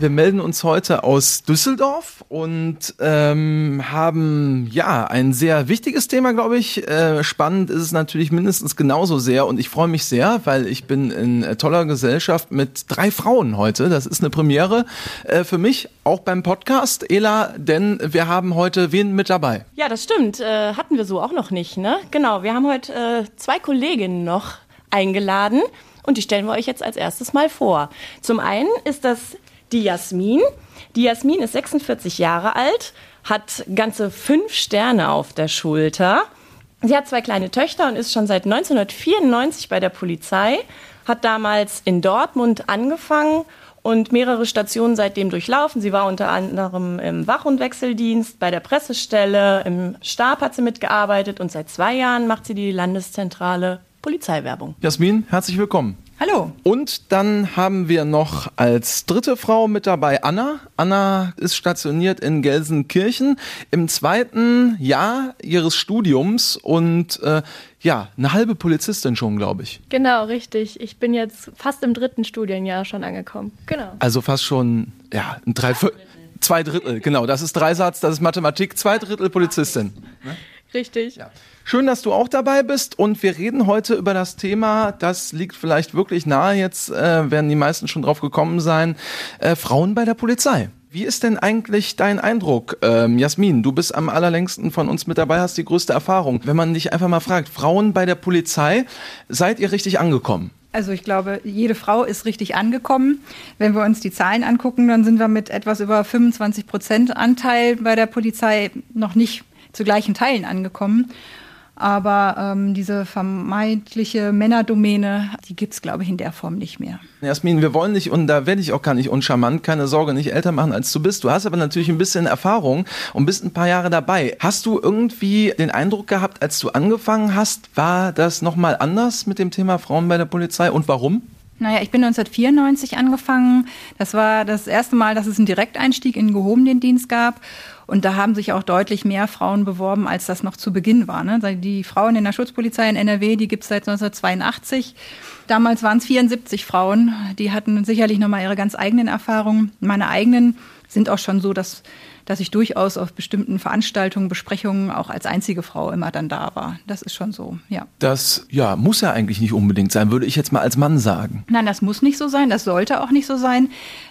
[0.00, 6.56] Wir melden uns heute aus Düsseldorf und ähm, haben ja ein sehr wichtiges Thema, glaube
[6.56, 6.86] ich.
[6.86, 10.84] Äh, spannend ist es natürlich mindestens genauso sehr und ich freue mich sehr, weil ich
[10.84, 13.88] bin in äh, toller Gesellschaft mit drei Frauen heute.
[13.88, 14.86] Das ist eine Premiere
[15.24, 19.64] äh, für mich, auch beim Podcast, Ela, denn wir haben heute wen mit dabei?
[19.74, 20.38] Ja, das stimmt.
[20.38, 21.96] Äh, hatten wir so auch noch nicht, ne?
[22.12, 24.58] Genau, wir haben heute äh, zwei Kolleginnen noch
[24.90, 25.60] eingeladen
[26.04, 27.90] und die stellen wir euch jetzt als erstes mal vor.
[28.22, 29.36] Zum einen ist das
[29.72, 30.40] die Jasmin.
[30.96, 32.92] Die Jasmin ist 46 Jahre alt,
[33.24, 36.22] hat ganze fünf Sterne auf der Schulter.
[36.82, 40.58] Sie hat zwei kleine Töchter und ist schon seit 1994 bei der Polizei,
[41.06, 43.44] hat damals in Dortmund angefangen
[43.82, 45.80] und mehrere Stationen seitdem durchlaufen.
[45.80, 50.62] Sie war unter anderem im Wach- und Wechseldienst, bei der Pressestelle, im Stab hat sie
[50.62, 54.74] mitgearbeitet und seit zwei Jahren macht sie die landeszentrale Polizeiwerbung.
[54.80, 55.96] Jasmin, herzlich willkommen.
[56.20, 56.50] Hallo.
[56.64, 60.58] Und dann haben wir noch als dritte Frau mit dabei Anna.
[60.76, 63.38] Anna ist stationiert in Gelsenkirchen
[63.70, 67.42] im zweiten Jahr ihres Studiums und äh,
[67.80, 69.80] ja, eine halbe Polizistin schon, glaube ich.
[69.90, 70.80] Genau, richtig.
[70.80, 73.52] Ich bin jetzt fast im dritten Studienjahr schon angekommen.
[73.66, 73.92] Genau.
[74.00, 76.00] Also fast schon, ja, ein Dreiviertel.
[76.40, 77.26] Zwei Drittel, genau.
[77.26, 79.92] Das ist Dreisatz, das ist Mathematik, zwei Drittel Polizistin.
[80.24, 80.36] Ne?
[80.74, 81.16] Richtig.
[81.16, 81.30] Ja.
[81.64, 85.56] Schön, dass du auch dabei bist und wir reden heute über das Thema, das liegt
[85.56, 88.96] vielleicht wirklich nahe, jetzt äh, werden die meisten schon drauf gekommen sein,
[89.38, 90.70] äh, Frauen bei der Polizei.
[90.90, 93.62] Wie ist denn eigentlich dein Eindruck, ähm, Jasmin?
[93.62, 96.40] Du bist am allerlängsten von uns mit dabei, hast die größte Erfahrung.
[96.44, 98.86] Wenn man dich einfach mal fragt, Frauen bei der Polizei,
[99.28, 100.50] seid ihr richtig angekommen?
[100.72, 103.22] Also ich glaube, jede Frau ist richtig angekommen.
[103.58, 107.76] Wenn wir uns die Zahlen angucken, dann sind wir mit etwas über 25 Prozent Anteil
[107.76, 109.44] bei der Polizei noch nicht
[109.78, 111.10] zu gleichen Teilen angekommen.
[111.80, 116.98] Aber ähm, diese vermeintliche Männerdomäne, die gibt es, glaube ich, in der Form nicht mehr.
[117.20, 120.32] Jasmin, wir wollen nicht, und da werde ich auch gar nicht uncharmant, keine Sorge, nicht
[120.32, 121.22] älter machen, als du bist.
[121.22, 124.36] Du hast aber natürlich ein bisschen Erfahrung und bist ein paar Jahre dabei.
[124.40, 129.38] Hast du irgendwie den Eindruck gehabt, als du angefangen hast, war das nochmal anders mit
[129.38, 131.22] dem Thema Frauen bei der Polizei und warum?
[131.60, 133.68] Naja, ich bin 1994 angefangen.
[133.98, 137.40] Das war das erste Mal, dass es einen Direkteinstieg in den gehobenen Dienst gab.
[137.88, 141.24] Und da haben sich auch deutlich mehr Frauen beworben, als das noch zu Beginn war.
[141.24, 141.40] Ne?
[141.56, 144.94] Die Frauen in der Schutzpolizei in NRW, die gibt es seit 1982.
[145.46, 147.14] Damals waren es 74 Frauen.
[147.38, 149.72] Die hatten sicherlich nochmal ihre ganz eigenen Erfahrungen.
[149.80, 151.82] Meine eigenen sind auch schon so, dass
[152.28, 156.78] dass ich durchaus auf bestimmten Veranstaltungen, Besprechungen auch als einzige Frau immer dann da war.
[156.86, 157.86] Das ist schon so, ja.
[158.00, 161.44] Das ja, muss ja eigentlich nicht unbedingt sein, würde ich jetzt mal als Mann sagen.
[161.48, 163.70] Nein, das muss nicht so sein, das sollte auch nicht so sein.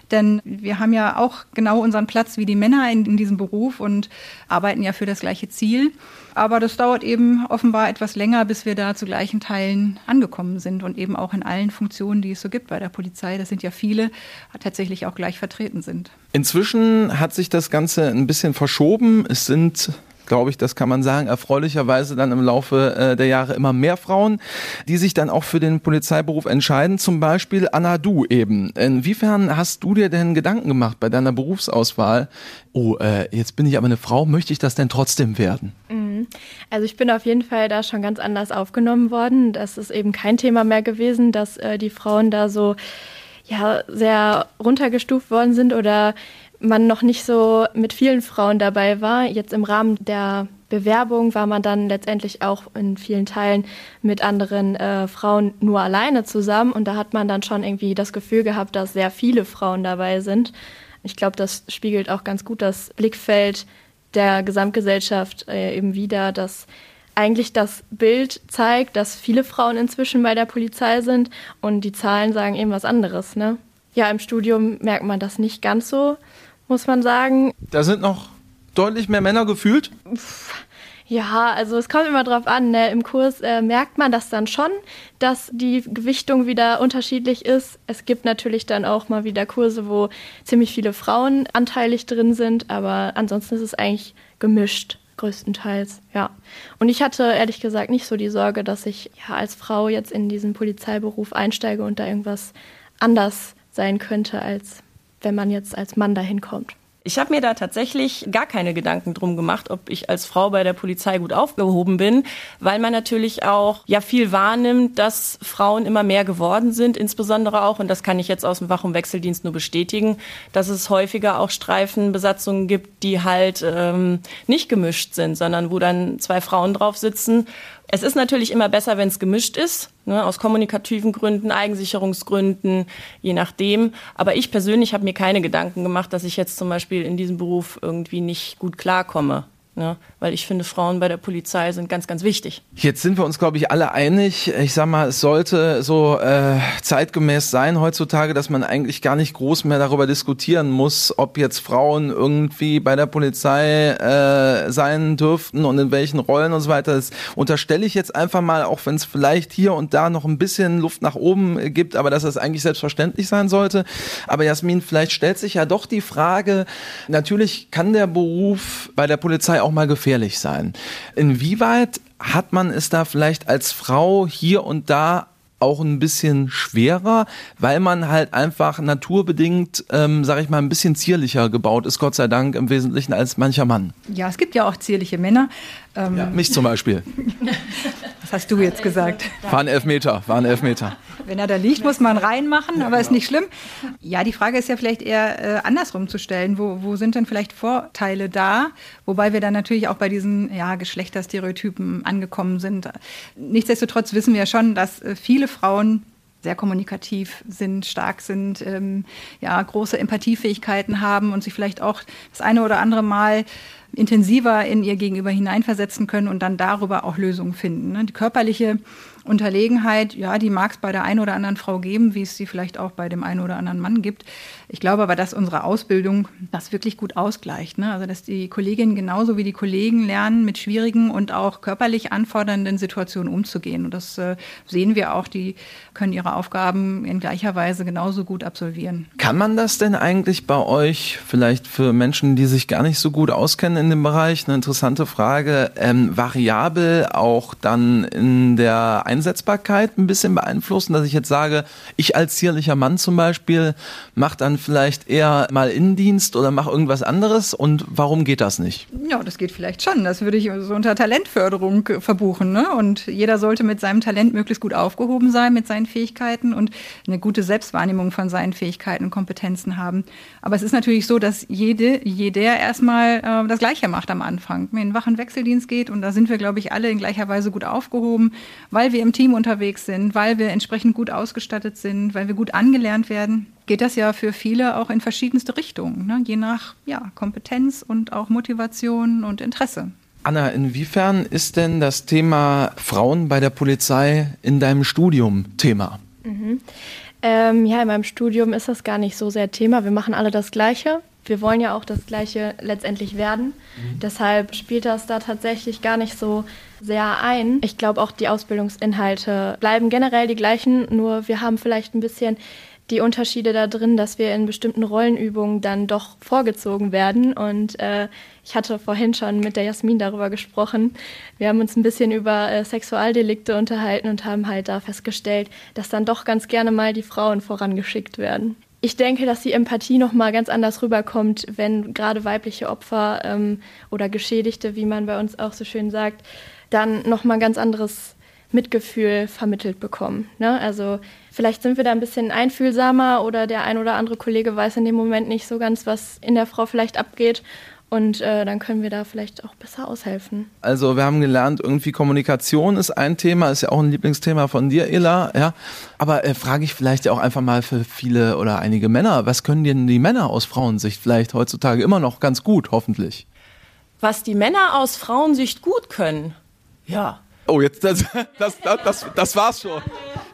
[0.10, 3.80] Denn wir haben ja auch genau unseren Platz wie die Männer in, in diesem Beruf
[3.80, 4.10] und
[4.48, 5.92] arbeiten ja für das gleiche Ziel.
[6.38, 10.84] Aber das dauert eben offenbar etwas länger, bis wir da zu gleichen Teilen angekommen sind
[10.84, 13.64] und eben auch in allen Funktionen, die es so gibt bei der Polizei, das sind
[13.64, 14.12] ja viele,
[14.60, 16.12] tatsächlich auch gleich vertreten sind.
[16.34, 19.26] Inzwischen hat sich das Ganze ein bisschen verschoben.
[19.28, 19.90] Es sind
[20.28, 23.96] glaube ich, das kann man sagen, erfreulicherweise dann im Laufe äh, der Jahre immer mehr
[23.96, 24.42] Frauen,
[24.86, 26.98] die sich dann auch für den Polizeiberuf entscheiden.
[26.98, 28.72] Zum Beispiel Anna Du eben.
[28.72, 32.28] Inwiefern hast du dir denn Gedanken gemacht bei deiner Berufsauswahl?
[32.74, 35.72] Oh, äh, jetzt bin ich aber eine Frau, möchte ich das denn trotzdem werden?
[35.88, 36.07] Mhm.
[36.70, 39.54] Also ich bin auf jeden Fall da schon ganz anders aufgenommen worden.
[39.54, 42.76] Das ist eben kein Thema mehr gewesen, dass äh, die Frauen da so
[43.46, 46.14] ja sehr runtergestuft worden sind oder
[46.60, 49.26] man noch nicht so mit vielen Frauen dabei war.
[49.26, 53.66] Jetzt im Rahmen der Bewerbung war man dann letztendlich auch in vielen Teilen
[54.02, 58.12] mit anderen äh, Frauen nur alleine zusammen und da hat man dann schon irgendwie das
[58.12, 60.52] Gefühl gehabt, dass sehr viele Frauen dabei sind.
[61.04, 63.66] Ich glaube, das spiegelt auch ganz gut das Blickfeld
[64.18, 66.68] der Gesamtgesellschaft äh, eben wieder, dass
[67.16, 71.30] eigentlich das Bild zeigt, dass viele Frauen inzwischen bei der Polizei sind
[71.62, 73.38] und die Zahlen sagen eben was anderes.
[73.38, 73.58] Ne?
[73.96, 76.18] Ja, im Studium merkt man das nicht ganz so
[76.68, 77.54] muss man sagen.
[77.72, 78.30] Da sind noch
[78.76, 79.92] deutlich mehr Männer gefühlt?
[81.10, 82.72] Ja, also es kommt immer drauf an.
[82.72, 82.92] Ne?
[82.92, 84.70] Im Kurs äh, merkt man das dann schon,
[85.20, 87.80] dass die Gewichtung wieder unterschiedlich ist.
[87.88, 90.10] Es gibt natürlich dann auch mal wieder Kurse, wo
[90.44, 96.30] ziemlich viele Frauen anteilig drin sind, aber ansonsten ist es eigentlich gemischt, größtenteils, ja.
[96.78, 100.12] Und ich hatte ehrlich gesagt nicht so die Sorge, dass ich ja als Frau jetzt
[100.12, 102.54] in diesen Polizeiberuf einsteige und da irgendwas
[103.00, 104.84] anders sein könnte als
[105.22, 106.76] wenn man jetzt als Mann dahin kommt.
[107.08, 110.66] Ich habe mir da tatsächlich gar keine Gedanken drum gemacht, ob ich als Frau bei
[110.66, 112.26] der Polizei gut aufgehoben bin,
[112.60, 117.80] weil man natürlich auch ja viel wahrnimmt, dass Frauen immer mehr geworden sind, insbesondere auch,
[117.80, 120.18] und das kann ich jetzt aus dem Wach- und Wechseldienst nur bestätigen,
[120.52, 126.20] dass es häufiger auch Streifenbesatzungen gibt, die halt ähm, nicht gemischt sind, sondern wo dann
[126.20, 127.48] zwei Frauen drauf sitzen.
[127.88, 132.86] Es ist natürlich immer besser, wenn es gemischt ist, Ne, aus kommunikativen Gründen, Eigensicherungsgründen,
[133.22, 133.92] je nachdem.
[134.16, 137.36] Aber ich persönlich habe mir keine Gedanken gemacht, dass ich jetzt zum Beispiel in diesem
[137.36, 139.44] Beruf irgendwie nicht gut klarkomme.
[139.78, 139.96] Ne?
[140.20, 142.64] Weil ich finde, Frauen bei der Polizei sind ganz, ganz wichtig.
[142.74, 144.52] Jetzt sind wir uns, glaube ich, alle einig.
[144.60, 149.36] Ich sag mal, es sollte so äh, zeitgemäß sein heutzutage, dass man eigentlich gar nicht
[149.36, 155.64] groß mehr darüber diskutieren muss, ob jetzt Frauen irgendwie bei der Polizei äh, sein dürften
[155.64, 156.96] und in welchen Rollen und so weiter.
[156.96, 160.40] Das unterstelle ich jetzt einfach mal, auch wenn es vielleicht hier und da noch ein
[160.40, 163.86] bisschen Luft nach oben gibt, aber dass das eigentlich selbstverständlich sein sollte.
[164.26, 166.66] Aber Jasmin, vielleicht stellt sich ja doch die Frage,
[167.08, 170.74] natürlich kann der Beruf bei der Polizei auch mal gefährlich sein.
[171.16, 175.28] Inwieweit hat man es da vielleicht als Frau hier und da
[175.60, 177.26] auch ein bisschen schwerer,
[177.58, 182.16] weil man halt einfach naturbedingt, ähm, sag ich mal, ein bisschen zierlicher gebaut ist, Gott
[182.16, 183.94] sei Dank im Wesentlichen als mancher Mann.
[184.14, 185.50] Ja, es gibt ja auch zierliche Männer.
[185.98, 187.04] Ähm ja, mich zum Beispiel.
[188.22, 189.26] Was hast du jetzt gesagt?
[189.42, 190.96] War ein Elfmeter, war ein Elfmeter.
[191.26, 193.46] Wenn er da liegt, muss man reinmachen, aber ist nicht schlimm.
[194.00, 196.58] Ja, die Frage ist ja vielleicht eher äh, andersrum zu stellen.
[196.58, 198.68] Wo, wo sind denn vielleicht Vorteile da?
[199.06, 202.90] Wobei wir dann natürlich auch bei diesen ja, Geschlechterstereotypen angekommen sind.
[203.36, 206.04] Nichtsdestotrotz wissen wir schon, dass äh, viele Frauen
[206.44, 209.06] sehr kommunikativ sind, stark sind, ähm,
[209.42, 212.02] ja, große Empathiefähigkeiten haben und sich vielleicht auch
[212.32, 213.44] das eine oder andere Mal
[213.94, 217.94] intensiver in ihr Gegenüber hineinversetzen können und dann darüber auch Lösungen finden.
[217.94, 218.06] Ne?
[218.06, 218.80] Die körperliche
[219.28, 222.46] Unterlegenheit, ja, die mag es bei der einen oder anderen Frau geben, wie es sie
[222.46, 224.26] vielleicht auch bei dem einen oder anderen Mann gibt.
[224.70, 227.78] Ich glaube aber, dass unsere Ausbildung das wirklich gut ausgleicht.
[227.78, 227.92] Ne?
[227.92, 232.78] Also, dass die Kolleginnen genauso wie die Kollegen lernen, mit schwierigen und auch körperlich anfordernden
[232.78, 233.86] Situationen umzugehen.
[233.86, 234.36] Und das äh,
[234.66, 235.28] sehen wir auch.
[235.28, 235.56] Die
[235.94, 239.08] können ihre Aufgaben in gleicher Weise genauso gut absolvieren.
[239.18, 243.12] Kann man das denn eigentlich bei euch, vielleicht für Menschen, die sich gar nicht so
[243.12, 249.98] gut auskennen in dem Bereich, eine interessante Frage, ähm, variabel auch dann in der Einsetzbarkeit
[249.98, 251.64] ein bisschen beeinflussen, dass ich jetzt sage,
[251.96, 253.74] ich als zierlicher Mann zum Beispiel
[254.14, 257.54] mache dann vielleicht eher mal Innendienst oder mach irgendwas anderes?
[257.54, 258.88] Und warum geht das nicht?
[259.10, 260.04] Ja, das geht vielleicht schon.
[260.04, 262.52] Das würde ich so unter Talentförderung verbuchen.
[262.52, 262.72] Ne?
[262.78, 266.70] Und jeder sollte mit seinem Talent möglichst gut aufgehoben sein, mit seinen Fähigkeiten und
[267.08, 270.04] eine gute Selbstwahrnehmung von seinen Fähigkeiten und Kompetenzen haben.
[270.42, 274.70] Aber es ist natürlich so, dass jede, jeder erstmal äh, das Gleiche macht am Anfang.
[274.72, 277.52] Wenn ein wachen Wechseldienst geht, und da sind wir, glaube ich, alle in gleicher Weise
[277.52, 278.34] gut aufgehoben,
[278.70, 282.54] weil wir im Team unterwegs sind, weil wir entsprechend gut ausgestattet sind, weil wir gut
[282.54, 286.24] angelernt werden geht das ja für viele auch in verschiedenste Richtungen, ne?
[286.26, 289.92] je nach ja, Kompetenz und auch Motivation und Interesse.
[290.24, 296.00] Anna, inwiefern ist denn das Thema Frauen bei der Polizei in deinem Studium Thema?
[296.24, 296.60] Mhm.
[297.22, 299.84] Ähm, ja, in meinem Studium ist das gar nicht so sehr Thema.
[299.84, 301.02] Wir machen alle das Gleiche.
[301.30, 303.48] Wir wollen ja auch das Gleiche letztendlich werden.
[303.48, 304.00] Mhm.
[304.00, 306.44] Deshalb spielt das da tatsächlich gar nicht so
[306.82, 307.60] sehr ein.
[307.64, 312.38] Ich glaube auch, die Ausbildungsinhalte bleiben generell die gleichen, nur wir haben vielleicht ein bisschen
[312.90, 317.34] die Unterschiede da drin, dass wir in bestimmten Rollenübungen dann doch vorgezogen werden.
[317.34, 318.08] Und äh,
[318.46, 320.96] ich hatte vorhin schon mit der Jasmin darüber gesprochen.
[321.38, 325.90] Wir haben uns ein bisschen über äh, Sexualdelikte unterhalten und haben halt da festgestellt, dass
[325.90, 328.56] dann doch ganz gerne mal die Frauen vorangeschickt werden.
[328.88, 333.60] Ich denke, dass die Empathie noch mal ganz anders rüberkommt, wenn gerade weibliche Opfer ähm,
[333.92, 336.26] oder Geschädigte, wie man bei uns auch so schön sagt,
[336.70, 338.16] dann noch mal ganz anderes
[338.54, 340.30] Mitgefühl vermittelt bekommen.
[340.40, 340.58] Ne?
[340.58, 341.02] Also
[341.34, 344.86] vielleicht sind wir da ein bisschen einfühlsamer oder der ein oder andere Kollege weiß in
[344.86, 347.44] dem Moment nicht so ganz, was in der Frau vielleicht abgeht.
[347.90, 350.50] Und äh, dann können wir da vielleicht auch besser aushelfen.
[350.62, 354.70] Also wir haben gelernt, irgendwie Kommunikation ist ein Thema, ist ja auch ein Lieblingsthema von
[354.70, 355.32] dir, Ella.
[355.34, 355.54] Ja,
[355.98, 359.44] aber äh, frage ich vielleicht ja auch einfach mal für viele oder einige Männer, was
[359.44, 363.26] können denn die Männer aus Frauensicht vielleicht heutzutage immer noch ganz gut, hoffentlich?
[364.02, 366.36] Was die Männer aus Frauensicht gut können,
[366.86, 368.04] ja, Oh, jetzt, das,
[368.38, 369.82] das, das, das, das war's schon.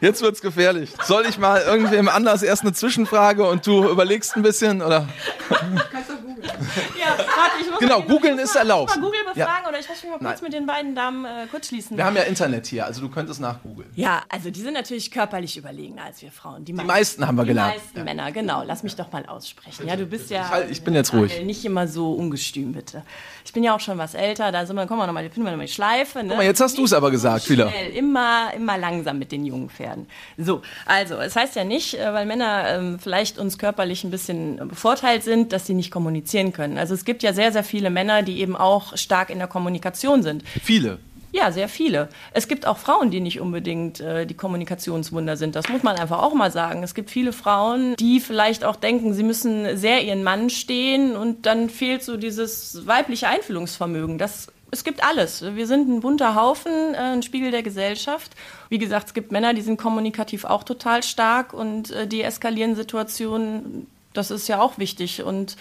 [0.00, 0.90] Jetzt wird's gefährlich.
[1.04, 5.08] Soll ich mal irgendwem anders erst eine Zwischenfrage und du überlegst ein bisschen, oder?
[5.48, 6.53] Kannst du googeln.
[6.98, 8.90] Ja, warte, ich muss genau, googeln ist erlaubt.
[8.90, 9.68] Mal Google befragen ja.
[9.68, 10.50] oder ich möchte mich mal kurz Nein.
[10.50, 11.96] mit den beiden Damen äh, kurz schließen.
[11.96, 13.90] Wir haben ja Internet hier, also du könntest nachgoogeln.
[13.94, 16.64] Ja, also die sind natürlich körperlich überlegener als wir Frauen.
[16.64, 17.74] Die, die meisten, haben wir gelernt.
[17.74, 18.04] Die meisten ja.
[18.04, 18.62] Männer, genau.
[18.64, 19.86] Lass mich doch mal aussprechen.
[19.86, 20.42] Ja, du bist ja.
[20.42, 21.42] Ich, halt, ich bin jetzt ruhig.
[21.44, 23.02] Nicht immer so ungestüm, bitte.
[23.44, 25.50] Ich bin ja auch schon was älter, da sind wir, kommen wir nochmal, finden wir
[25.50, 26.20] nochmal die Schleife.
[26.20, 26.28] Ne?
[26.28, 27.72] Guck mal, jetzt hast du es aber gesagt, wieder.
[27.94, 30.06] Immer, immer langsam mit den jungen Pferden.
[30.38, 34.68] So, also, es heißt ja nicht, äh, weil Männer ähm, vielleicht uns körperlich ein bisschen
[34.68, 36.63] bevorteilt sind, dass sie nicht kommunizieren können.
[36.78, 40.22] Also es gibt ja sehr, sehr viele Männer, die eben auch stark in der Kommunikation
[40.22, 40.42] sind.
[40.62, 40.98] Viele.
[41.34, 42.08] Ja, sehr viele.
[42.32, 45.56] Es gibt auch Frauen, die nicht unbedingt äh, die Kommunikationswunder sind.
[45.56, 46.84] Das muss man einfach auch mal sagen.
[46.84, 51.44] Es gibt viele Frauen, die vielleicht auch denken, sie müssen sehr ihren Mann stehen und
[51.44, 54.16] dann fehlt so dieses weibliche Einfühlungsvermögen.
[54.16, 55.42] Das es gibt alles.
[55.54, 58.32] Wir sind ein bunter Haufen, äh, ein Spiegel der Gesellschaft.
[58.68, 63.86] Wie gesagt, es gibt Männer, die sind kommunikativ auch total stark und äh, deeskalieren Situationen.
[64.12, 65.22] Das ist ja auch wichtig.
[65.22, 65.56] Und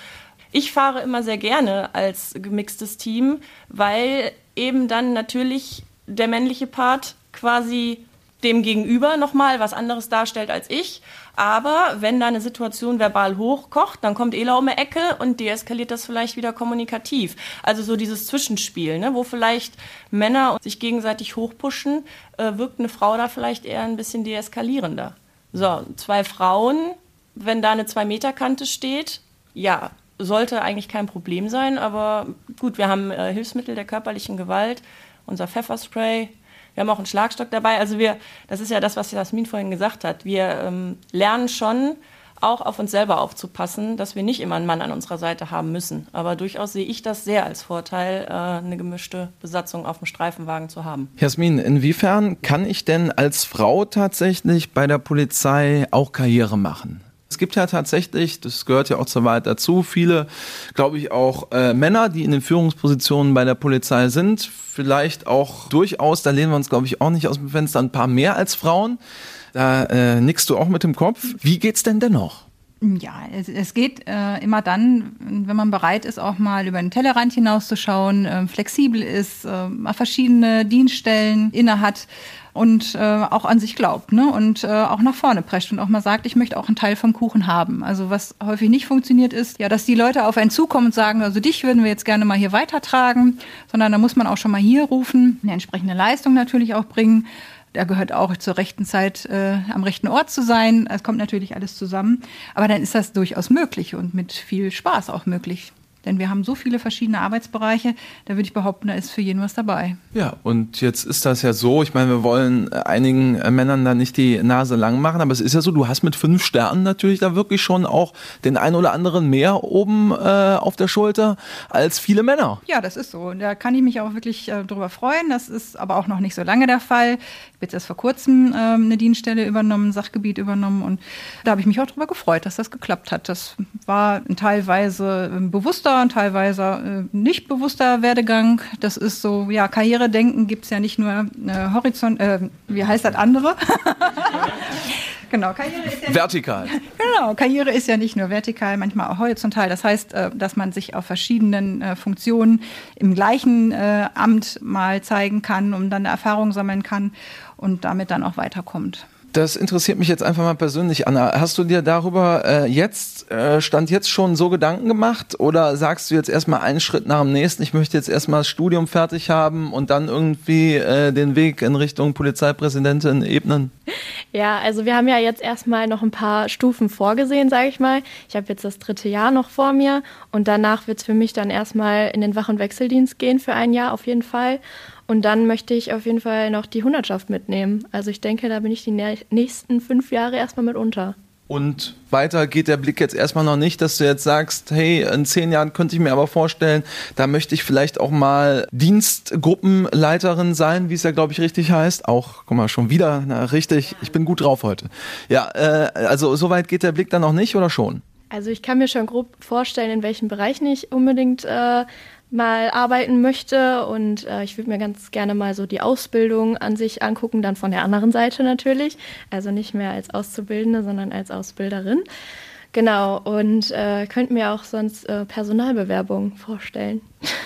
[0.53, 7.15] ich fahre immer sehr gerne als gemixtes Team, weil eben dann natürlich der männliche Part
[7.31, 8.05] quasi
[8.43, 11.01] dem Gegenüber nochmal was anderes darstellt als ich.
[11.35, 15.89] Aber wenn da eine Situation verbal hochkocht, dann kommt Ela um die Ecke und deeskaliert
[15.89, 17.35] das vielleicht wieder kommunikativ.
[17.63, 19.73] Also so dieses Zwischenspiel, ne, wo vielleicht
[20.11, 22.05] Männer sich gegenseitig hochpushen,
[22.37, 25.15] äh, wirkt eine Frau da vielleicht eher ein bisschen deeskalierender.
[25.53, 26.91] So, zwei Frauen,
[27.35, 29.21] wenn da eine Zwei-Meter-Kante steht,
[29.53, 32.27] ja, sollte eigentlich kein Problem sein, aber
[32.59, 34.81] gut, wir haben äh, Hilfsmittel der körperlichen Gewalt,
[35.25, 36.29] unser Pfefferspray,
[36.73, 37.77] wir haben auch einen Schlagstock dabei.
[37.77, 38.17] Also wir,
[38.47, 40.25] das ist ja das, was Jasmin vorhin gesagt hat.
[40.25, 41.97] Wir ähm, lernen schon,
[42.43, 45.71] auch auf uns selber aufzupassen, dass wir nicht immer einen Mann an unserer Seite haben
[45.71, 46.07] müssen.
[46.11, 50.69] Aber durchaus sehe ich das sehr als Vorteil, äh, eine gemischte Besatzung auf dem Streifenwagen
[50.69, 51.09] zu haben.
[51.17, 57.01] Jasmin, inwiefern kann ich denn als Frau tatsächlich bei der Polizei auch Karriere machen?
[57.33, 60.27] Es gibt ja tatsächlich, das gehört ja auch zur Wahrheit dazu, viele,
[60.75, 64.47] glaube ich, auch äh, Männer, die in den Führungspositionen bei der Polizei sind.
[64.47, 67.89] Vielleicht auch durchaus, da lehnen wir uns, glaube ich, auch nicht aus dem Fenster, ein
[67.89, 68.99] paar mehr als Frauen.
[69.51, 71.25] Da äh, nickst du auch mit dem Kopf.
[71.41, 72.42] Wie geht's denn dennoch?
[72.83, 76.91] Ja, es, es geht äh, immer dann, wenn man bereit ist, auch mal über den
[76.91, 82.07] Tellerrand hinauszuschauen, äh, flexibel ist, äh, mal verschiedene Dienststellen innehat
[82.51, 84.29] und äh, auch an sich glaubt ne?
[84.29, 86.97] und äh, auch nach vorne prescht und auch mal sagt, ich möchte auch einen Teil
[86.97, 87.83] vom Kuchen haben.
[87.83, 91.23] Also was häufig nicht funktioniert ist, ja, dass die Leute auf einen zukommen und sagen,
[91.23, 93.39] also dich würden wir jetzt gerne mal hier weitertragen,
[93.71, 97.27] sondern da muss man auch schon mal hier rufen, eine entsprechende Leistung natürlich auch bringen.
[97.73, 100.87] Da gehört auch zur rechten Zeit äh, am rechten Ort zu sein.
[100.87, 102.21] Es kommt natürlich alles zusammen.
[102.53, 105.73] Aber dann ist das durchaus möglich und mit viel Spaß auch möglich.
[106.05, 107.95] Denn wir haben so viele verschiedene Arbeitsbereiche,
[108.25, 109.95] da würde ich behaupten, da ist für jeden was dabei.
[110.13, 114.17] Ja, und jetzt ist das ja so, ich meine, wir wollen einigen Männern da nicht
[114.17, 117.19] die Nase lang machen, aber es ist ja so, du hast mit fünf Sternen natürlich
[117.19, 120.15] da wirklich schon auch den ein oder anderen mehr oben äh,
[120.59, 121.37] auf der Schulter
[121.69, 122.61] als viele Männer.
[122.67, 123.29] Ja, das ist so.
[123.29, 125.29] Und da kann ich mich auch wirklich äh, drüber freuen.
[125.29, 127.13] Das ist aber auch noch nicht so lange der Fall.
[127.13, 130.99] Ich habe jetzt erst vor kurzem äh, eine Dienststelle übernommen, ein Sachgebiet übernommen und
[131.45, 133.29] da habe ich mich auch darüber gefreut, dass das geklappt hat.
[133.29, 133.55] Das
[133.85, 138.61] war teilweise äh, bewusster bewusster und teilweise äh, nicht bewusster Werdegang.
[138.79, 141.11] Das ist so, ja, Karrieredenken gibt es ja nicht nur
[141.47, 143.55] äh, Horizont, äh, wie heißt das andere?
[145.29, 146.65] genau, Karriere ist ja vertikal.
[146.65, 149.69] Nicht, genau, Karriere ist ja nicht nur vertikal, manchmal auch horizontal.
[149.69, 152.61] Das heißt, äh, dass man sich auf verschiedenen äh, Funktionen
[152.95, 157.13] im gleichen äh, Amt mal zeigen kann, um dann Erfahrung sammeln kann
[157.57, 159.05] und damit dann auch weiterkommt.
[159.33, 161.31] Das interessiert mich jetzt einfach mal persönlich, Anna.
[161.39, 166.11] Hast du dir darüber äh, jetzt, äh, Stand jetzt schon so Gedanken gemacht oder sagst
[166.11, 169.31] du jetzt erstmal einen Schritt nach dem nächsten, ich möchte jetzt erstmal das Studium fertig
[169.31, 173.71] haben und dann irgendwie äh, den Weg in Richtung Polizeipräsidentin ebnen?
[174.33, 178.03] Ja, also wir haben ja jetzt erstmal noch ein paar Stufen vorgesehen, sage ich mal.
[178.29, 181.33] Ich habe jetzt das dritte Jahr noch vor mir und danach wird es für mich
[181.33, 184.59] dann erstmal in den Wach- und Wechseldienst gehen für ein Jahr auf jeden Fall.
[185.13, 187.85] Und dann möchte ich auf jeden Fall noch die Hundertschaft mitnehmen.
[187.91, 188.89] Also ich denke, da bin ich die
[189.29, 191.13] nächsten fünf Jahre erstmal mit unter.
[191.47, 195.23] Und weiter geht der Blick jetzt erstmal noch nicht, dass du jetzt sagst, hey, in
[195.25, 196.81] zehn Jahren könnte ich mir aber vorstellen,
[197.15, 202.07] da möchte ich vielleicht auch mal Dienstgruppenleiterin sein, wie es ja, glaube ich, richtig heißt.
[202.07, 204.87] Auch, guck mal, schon wieder, na, richtig, ich bin gut drauf heute.
[205.29, 208.01] Ja, äh, also soweit geht der Blick dann noch nicht oder schon?
[208.33, 211.85] Also ich kann mir schon grob vorstellen, in welchen Bereichen ich unbedingt äh,
[212.33, 213.85] mal arbeiten möchte.
[213.85, 217.55] Und äh, ich würde mir ganz gerne mal so die Ausbildung an sich angucken, dann
[217.55, 218.97] von der anderen Seite natürlich.
[219.29, 222.03] Also nicht mehr als Auszubildende, sondern als Ausbilderin.
[222.73, 227.01] Genau, und äh, könnte mir auch sonst äh, Personalbewerbungen vorstellen.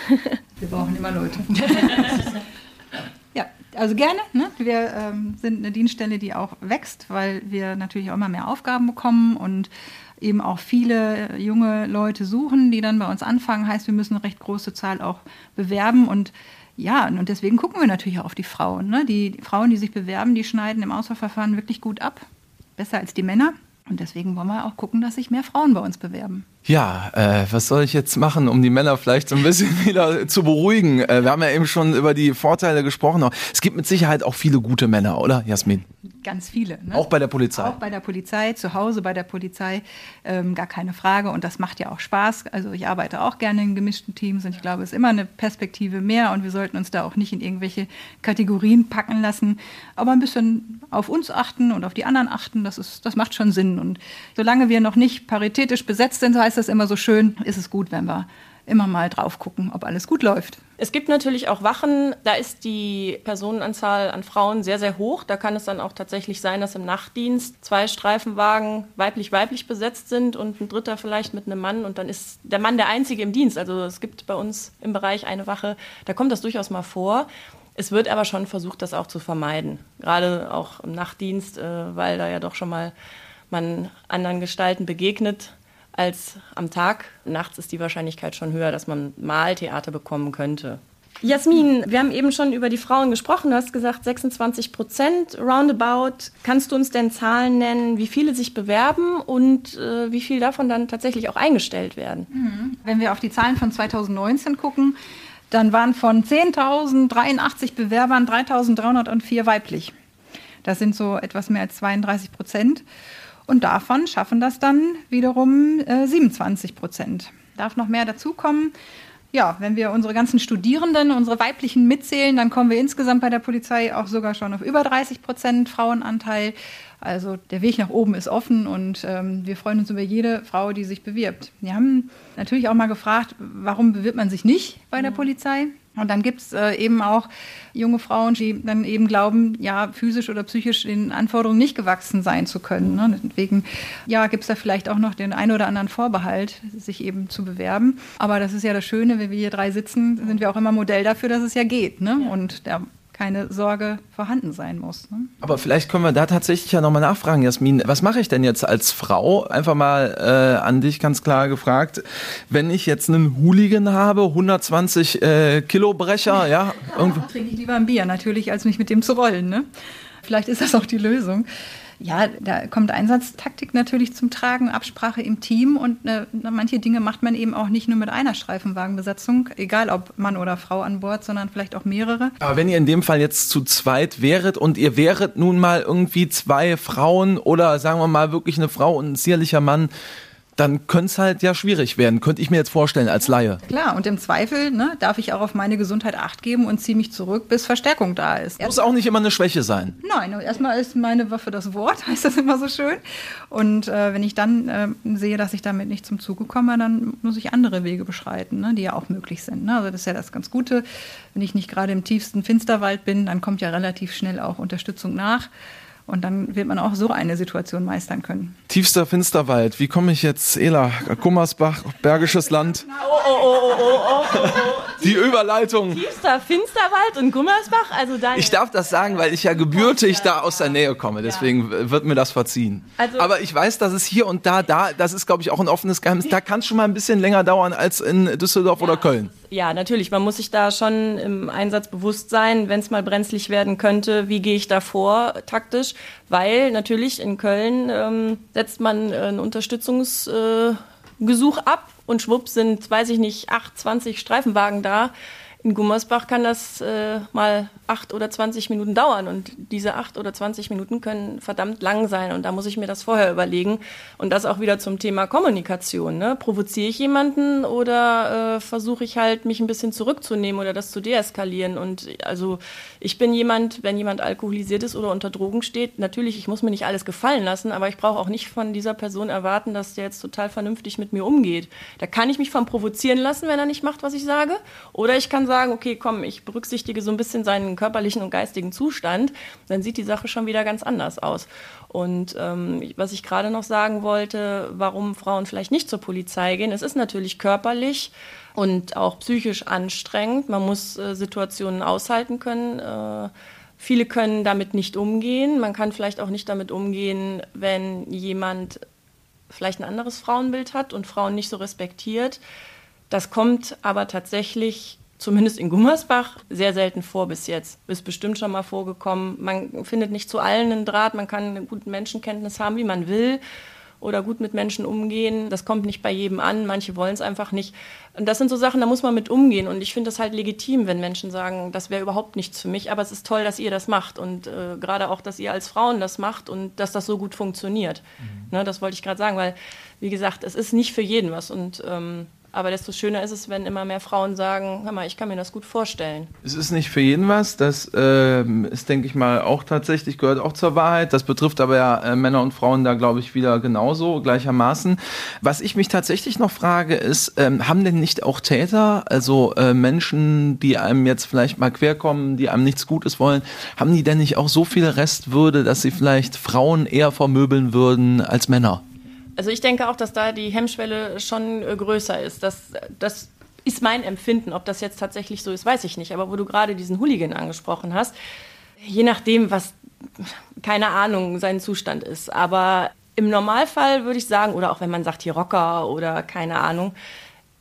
[0.60, 1.40] Wir brauchen immer Leute.
[3.34, 4.20] ja, also gerne.
[4.32, 4.50] Ne?
[4.58, 8.88] Wir ähm, sind eine Dienststelle, die auch wächst, weil wir natürlich auch immer mehr Aufgaben
[8.88, 9.70] bekommen und
[10.20, 13.68] eben auch viele junge Leute suchen, die dann bei uns anfangen.
[13.68, 15.20] Heißt, wir müssen eine recht große Zahl auch
[15.56, 16.32] bewerben und
[16.80, 18.90] ja, und deswegen gucken wir natürlich auch auf die Frauen.
[18.90, 19.04] Ne?
[19.04, 22.22] Die Frauen, die sich bewerben, die schneiden im Auswahlverfahren wirklich gut ab.
[22.76, 23.54] Besser als die Männer.
[23.90, 26.46] Und deswegen wollen wir auch gucken, dass sich mehr Frauen bei uns bewerben.
[26.66, 30.28] Ja, äh, was soll ich jetzt machen, um die Männer vielleicht so ein bisschen wieder
[30.28, 31.00] zu beruhigen?
[31.00, 33.28] Äh, wir haben ja eben schon über die Vorteile gesprochen.
[33.54, 35.86] Es gibt mit Sicherheit auch viele gute Männer, oder, Jasmin?
[36.28, 36.78] Ganz viele.
[36.84, 36.94] Ne?
[36.94, 37.64] Auch bei der Polizei.
[37.64, 39.82] Auch bei der Polizei, zu Hause bei der Polizei,
[40.26, 41.32] ähm, gar keine Frage.
[41.32, 42.48] Und das macht ja auch Spaß.
[42.48, 45.24] Also ich arbeite auch gerne in gemischten Teams und ich glaube, es ist immer eine
[45.24, 47.88] Perspektive mehr und wir sollten uns da auch nicht in irgendwelche
[48.24, 49.58] Kategorien packen lassen,
[49.96, 52.66] aber ein bisschen auf uns achten und auf die anderen achten.
[52.66, 53.80] Das ist, das macht schon Sinn.
[53.80, 53.98] Und
[54.36, 57.90] solange wir noch nicht paritätisch besetzt sind, heißt das immer so schön, ist es gut,
[57.94, 58.28] wenn wir
[58.66, 60.58] immer mal drauf gucken, ob alles gut läuft.
[60.80, 65.24] Es gibt natürlich auch Wachen, da ist die Personenanzahl an Frauen sehr, sehr hoch.
[65.24, 70.36] Da kann es dann auch tatsächlich sein, dass im Nachtdienst zwei Streifenwagen weiblich-weiblich besetzt sind
[70.36, 73.32] und ein dritter vielleicht mit einem Mann und dann ist der Mann der Einzige im
[73.32, 73.58] Dienst.
[73.58, 77.26] Also es gibt bei uns im Bereich eine Wache, da kommt das durchaus mal vor.
[77.74, 79.80] Es wird aber schon versucht, das auch zu vermeiden.
[80.00, 82.92] Gerade auch im Nachtdienst, äh, weil da ja doch schon mal
[83.50, 85.54] man anderen Gestalten begegnet
[85.98, 87.06] als am Tag.
[87.26, 90.80] Nachts ist die Wahrscheinlichkeit schon höher, dass man mal Theater bekommen könnte.
[91.22, 93.50] Jasmin, wir haben eben schon über die Frauen gesprochen.
[93.50, 96.30] Du hast gesagt 26 Prozent roundabout.
[96.44, 100.70] Kannst du uns denn Zahlen nennen, wie viele sich bewerben und äh, wie viel davon
[100.70, 102.28] dann tatsächlich auch eingestellt werden?
[102.30, 102.78] Mhm.
[102.84, 104.96] Wenn wir auf die Zahlen von 2019 gucken,
[105.50, 109.94] dann waren von 10.083 Bewerbern 3.304 weiblich.
[110.64, 112.84] Das sind so etwas mehr als 32 Prozent.
[113.48, 117.32] Und davon schaffen das dann wiederum äh, 27 Prozent.
[117.56, 118.74] Darf noch mehr dazukommen.
[119.32, 123.40] Ja, wenn wir unsere ganzen Studierenden, unsere weiblichen mitzählen, dann kommen wir insgesamt bei der
[123.40, 126.54] Polizei auch sogar schon auf über 30 Prozent Frauenanteil.
[127.00, 130.74] Also der Weg nach oben ist offen und ähm, wir freuen uns über jede Frau,
[130.74, 131.52] die sich bewirbt.
[131.62, 135.16] Wir haben natürlich auch mal gefragt, warum bewirbt man sich nicht bei der mhm.
[135.16, 135.68] Polizei?
[135.98, 137.28] Und dann gibt es äh, eben auch
[137.74, 142.46] junge Frauen, die dann eben glauben, ja, physisch oder psychisch den Anforderungen nicht gewachsen sein
[142.46, 142.96] zu können.
[142.96, 143.20] Ne?
[143.24, 143.64] Deswegen,
[144.06, 147.44] ja, gibt es da vielleicht auch noch den einen oder anderen Vorbehalt, sich eben zu
[147.44, 147.98] bewerben.
[148.20, 150.72] Aber das ist ja das Schöne, wenn wir hier drei sitzen, sind wir auch immer
[150.72, 152.00] Modell dafür, dass es ja geht.
[152.00, 152.30] Ne?
[152.30, 152.82] Und der
[153.18, 155.10] keine Sorge vorhanden sein muss.
[155.10, 155.18] Ne?
[155.42, 157.82] Aber vielleicht können wir da tatsächlich ja nochmal nachfragen, Jasmin.
[157.86, 159.46] Was mache ich denn jetzt als Frau?
[159.48, 162.04] Einfach mal äh, an dich ganz klar gefragt.
[162.50, 166.74] Wenn ich jetzt einen Hooligan habe, 120 äh, Kilo Brecher, ja?
[166.98, 167.22] Irgendwo.
[167.22, 169.50] Trinke ich lieber ein Bier natürlich, als mich mit dem zu rollen.
[169.50, 169.64] Ne?
[170.22, 171.46] Vielleicht ist das auch die Lösung.
[172.00, 177.24] Ja, da kommt Einsatztaktik natürlich zum Tragen, Absprache im Team und äh, manche Dinge macht
[177.24, 181.24] man eben auch nicht nur mit einer Streifenwagenbesetzung, egal ob Mann oder Frau an Bord,
[181.24, 182.32] sondern vielleicht auch mehrere.
[182.40, 185.82] Aber wenn ihr in dem Fall jetzt zu zweit wäret und ihr wäret nun mal
[185.82, 189.90] irgendwie zwei Frauen oder sagen wir mal wirklich eine Frau und ein zierlicher Mann,
[190.58, 193.60] dann könnte es halt ja schwierig werden, könnte ich mir jetzt vorstellen als Laie.
[193.68, 196.98] Klar, und im Zweifel ne, darf ich auch auf meine Gesundheit acht geben und ziehe
[196.98, 198.62] mich zurück, bis Verstärkung da ist.
[198.62, 199.96] Muss auch nicht immer eine Schwäche sein.
[200.08, 202.98] Nein, erstmal ist meine Waffe das Wort, heißt das immer so schön.
[203.50, 207.14] Und äh, wenn ich dann äh, sehe, dass ich damit nicht zum Zuge komme, dann
[207.22, 209.64] muss ich andere Wege beschreiten, ne, die ja auch möglich sind.
[209.64, 209.78] Ne?
[209.78, 210.84] Also das ist ja das ganz Gute.
[211.34, 215.14] Wenn ich nicht gerade im tiefsten Finsterwald bin, dann kommt ja relativ schnell auch Unterstützung
[215.14, 215.50] nach.
[216.08, 218.56] Und dann wird man auch so eine Situation meistern können.
[218.70, 219.78] Tiefster Finsterwald.
[219.78, 220.90] Wie komme ich jetzt, Ela?
[221.20, 222.86] Gummersbach, Bergisches Land.
[222.88, 224.78] Oh, oh, oh, oh, oh, oh, oh.
[225.04, 225.94] Die Überleitung.
[225.94, 227.92] Tiefster Finsterwald und Gummersbach?
[227.92, 231.22] Also deine ich darf das sagen, weil ich ja gebürtig da aus der Nähe komme.
[231.22, 231.92] Deswegen ja.
[231.92, 232.86] wird mir das verziehen.
[232.98, 235.60] Also Aber ich weiß, dass es hier und da, da, das ist, glaube ich, auch
[235.60, 236.30] ein offenes Geheimnis.
[236.30, 238.86] Da kann es schon mal ein bisschen länger dauern als in Düsseldorf ja.
[238.86, 242.90] oder Köln ja, natürlich, man muss sich da schon im Einsatz bewusst sein, wenn es
[242.90, 245.94] mal brenzlig werden könnte, wie gehe ich da vor taktisch,
[246.30, 250.78] weil natürlich in Köln ähm, setzt man ein Unterstützungsgesuch
[251.58, 255.12] äh, ab und schwupp sind, weiß ich nicht, 8, 20 Streifenwagen da.
[255.68, 260.34] In Gummersbach kann das äh, mal acht oder 20 Minuten dauern und diese acht oder
[260.34, 263.80] 20 Minuten können verdammt lang sein und da muss ich mir das vorher überlegen
[264.18, 266.18] und das auch wieder zum Thema Kommunikation.
[266.18, 266.38] Ne?
[266.38, 271.02] Provoziere ich jemanden oder äh, versuche ich halt mich ein bisschen zurückzunehmen oder das zu
[271.02, 272.60] deeskalieren und also
[273.02, 276.72] ich bin jemand, wenn jemand alkoholisiert ist oder unter Drogen steht, natürlich, ich muss mir
[276.72, 280.06] nicht alles gefallen lassen, aber ich brauche auch nicht von dieser Person erwarten, dass der
[280.06, 281.68] jetzt total vernünftig mit mir umgeht.
[281.98, 284.54] Da kann ich mich von provozieren lassen, wenn er nicht macht, was ich sage
[284.94, 288.72] oder ich kann sagen, okay, komm, ich berücksichtige so ein bisschen seinen körperlichen und geistigen
[288.72, 289.34] Zustand,
[289.68, 291.48] dann sieht die Sache schon wieder ganz anders aus.
[291.88, 296.72] Und ähm, was ich gerade noch sagen wollte, warum Frauen vielleicht nicht zur Polizei gehen,
[296.72, 298.12] es ist natürlich körperlich
[298.54, 300.50] und auch psychisch anstrengend.
[300.50, 302.80] Man muss äh, Situationen aushalten können.
[302.80, 303.30] Äh,
[303.78, 305.60] viele können damit nicht umgehen.
[305.60, 308.80] Man kann vielleicht auch nicht damit umgehen, wenn jemand
[309.50, 312.40] vielleicht ein anderes Frauenbild hat und Frauen nicht so respektiert.
[313.10, 317.80] Das kommt aber tatsächlich zumindest in Gummersbach, sehr selten vor bis jetzt.
[317.88, 319.38] Ist bestimmt schon mal vorgekommen.
[319.40, 323.08] Man findet nicht zu allen einen Draht, man kann eine gute Menschenkenntnis haben, wie man
[323.08, 323.40] will
[324.00, 325.50] oder gut mit Menschen umgehen.
[325.50, 327.74] Das kommt nicht bei jedem an, manche wollen es einfach nicht.
[328.14, 329.68] Und das sind so Sachen, da muss man mit umgehen.
[329.68, 332.92] Und ich finde das halt legitim, wenn Menschen sagen, das wäre überhaupt nichts für mich,
[332.92, 335.68] aber es ist toll, dass ihr das macht und äh, gerade auch, dass ihr als
[335.68, 338.04] Frauen das macht und dass das so gut funktioniert.
[338.20, 338.58] Mhm.
[338.58, 339.56] Ne, das wollte ich gerade sagen, weil,
[340.00, 341.50] wie gesagt, es ist nicht für jeden was.
[341.50, 345.18] Und ähm, Aber desto schöner ist es, wenn immer mehr Frauen sagen, hör mal, ich
[345.18, 346.28] kann mir das gut vorstellen.
[346.44, 347.58] Es ist nicht für jeden was.
[347.58, 351.14] Das äh, ist, denke ich mal, auch tatsächlich, gehört auch zur Wahrheit.
[351.14, 354.98] Das betrifft aber ja äh, Männer und Frauen da, glaube ich, wieder genauso, gleichermaßen.
[355.42, 359.74] Was ich mich tatsächlich noch frage, ist, ähm, haben denn nicht auch Täter, also äh,
[359.74, 363.42] Menschen, die einem jetzt vielleicht mal querkommen, die einem nichts Gutes wollen,
[363.76, 368.22] haben die denn nicht auch so viel Restwürde, dass sie vielleicht Frauen eher vermöbeln würden
[368.22, 368.82] als Männer?
[369.38, 372.44] Also ich denke auch, dass da die Hemmschwelle schon äh, größer ist.
[372.44, 373.30] Das, das
[373.64, 374.52] ist mein Empfinden.
[374.52, 376.12] Ob das jetzt tatsächlich so ist, weiß ich nicht.
[376.12, 378.16] Aber wo du gerade diesen Hooligan angesprochen hast,
[378.84, 379.74] je nachdem, was,
[380.64, 382.34] keine Ahnung, sein Zustand ist.
[382.34, 386.60] Aber im Normalfall würde ich sagen, oder auch wenn man sagt hier Rocker oder keine
[386.60, 386.96] Ahnung,